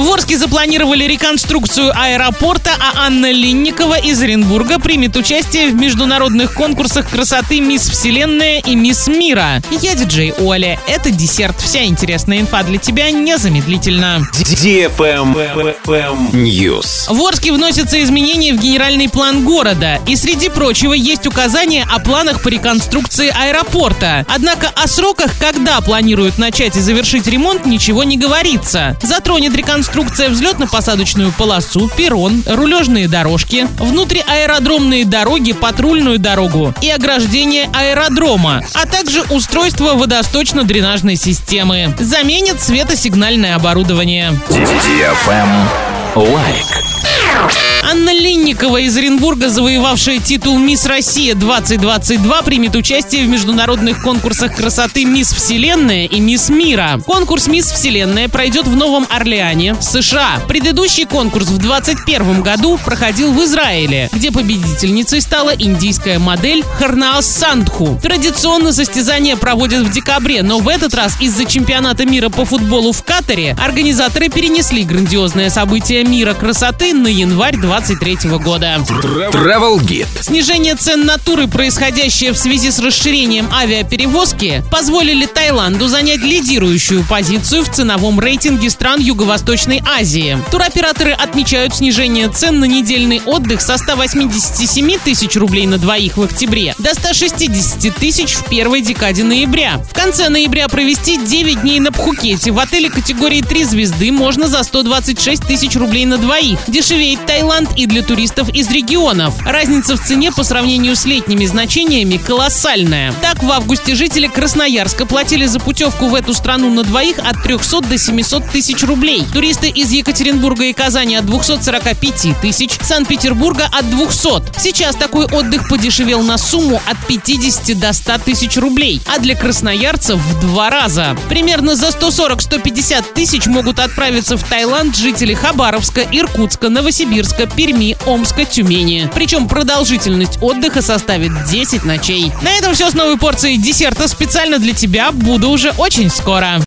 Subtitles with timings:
[0.00, 7.10] В Орске запланировали реконструкцию аэропорта, а Анна Линникова из Оренбурга примет участие в международных конкурсах
[7.10, 9.60] красоты «Мисс Вселенная» и «Мисс Мира».
[9.82, 10.80] Я диджей Оля.
[10.88, 11.60] Это десерт.
[11.60, 14.26] Вся интересная инфа для тебя незамедлительно.
[16.32, 17.14] News.
[17.14, 20.00] В Орске вносятся изменения в генеральный план города.
[20.06, 24.24] И среди прочего есть указания о планах по реконструкции аэропорта.
[24.30, 28.96] Однако о сроках, когда планируют начать и завершить ремонт, ничего не говорится.
[29.02, 29.54] Затронет
[29.90, 39.22] реконструкция взлетно-посадочную полосу, перрон, рулежные дорожки, внутриаэродромные дороги, патрульную дорогу и ограждение аэродрома, а также
[39.30, 41.94] устройство водосточно-дренажной системы.
[41.98, 44.38] Заменят светосигнальное оборудование.
[46.14, 46.66] Лайк.
[47.82, 55.04] Анна Линникова из Оренбурга, завоевавшая титул «Мисс Россия 2022», примет участие в международных конкурсах красоты
[55.04, 57.00] «Мисс Вселенная» и «Мисс Мира».
[57.06, 60.40] Конкурс «Мисс Вселенная» пройдет в Новом Орлеане, США.
[60.46, 67.98] Предыдущий конкурс в 2021 году проходил в Израиле, где победительницей стала индийская модель Харнаас Сандху.
[68.02, 73.02] Традиционно состязания проводят в декабре, но в этот раз из-за чемпионата мира по футболу в
[73.02, 78.78] Катаре организаторы перенесли грандиозное событие мира красоты на январь 2023 года.
[79.32, 80.08] Travel Guide.
[80.22, 87.62] Снижение цен на туры, происходящее в связи с расширением авиаперевозки, позволили Таиланду занять лидирующую позицию
[87.62, 90.36] в ценовом рейтинге стран Юго-Восточной Азии.
[90.50, 96.74] Туроператоры отмечают снижение цен на недельный отдых со 187 тысяч рублей на двоих в октябре
[96.78, 99.80] до 160 тысяч в первой декаде ноября.
[99.88, 104.64] В конце ноября провести 9 дней на Пхукете в отеле категории 3 звезды можно за
[104.64, 106.58] 126 тысяч рублей на двоих.
[106.66, 107.26] Дешевеет
[107.60, 109.34] Таиланд и для туристов из регионов.
[109.44, 113.12] Разница в цене по сравнению с летними значениями колоссальная.
[113.20, 117.82] Так, в августе жители Красноярска платили за путевку в эту страну на двоих от 300
[117.82, 119.24] до 700 тысяч рублей.
[119.32, 124.58] Туристы из Екатеринбурга и Казани от 245 тысяч, Санкт-Петербурга от 200.
[124.58, 130.18] Сейчас такой отдых подешевел на сумму от 50 до 100 тысяч рублей, а для красноярцев
[130.18, 131.16] в два раза.
[131.28, 139.08] Примерно за 140-150 тысяч могут отправиться в Таиланд жители Хабаровска, Иркутска, Новосибирска, Перми, Омска, Тюмени.
[139.14, 142.32] Причем продолжительность отдыха составит 10 ночей.
[142.42, 145.12] На этом все с новой порцией десерта специально для тебя.
[145.12, 146.58] Буду уже очень скоро.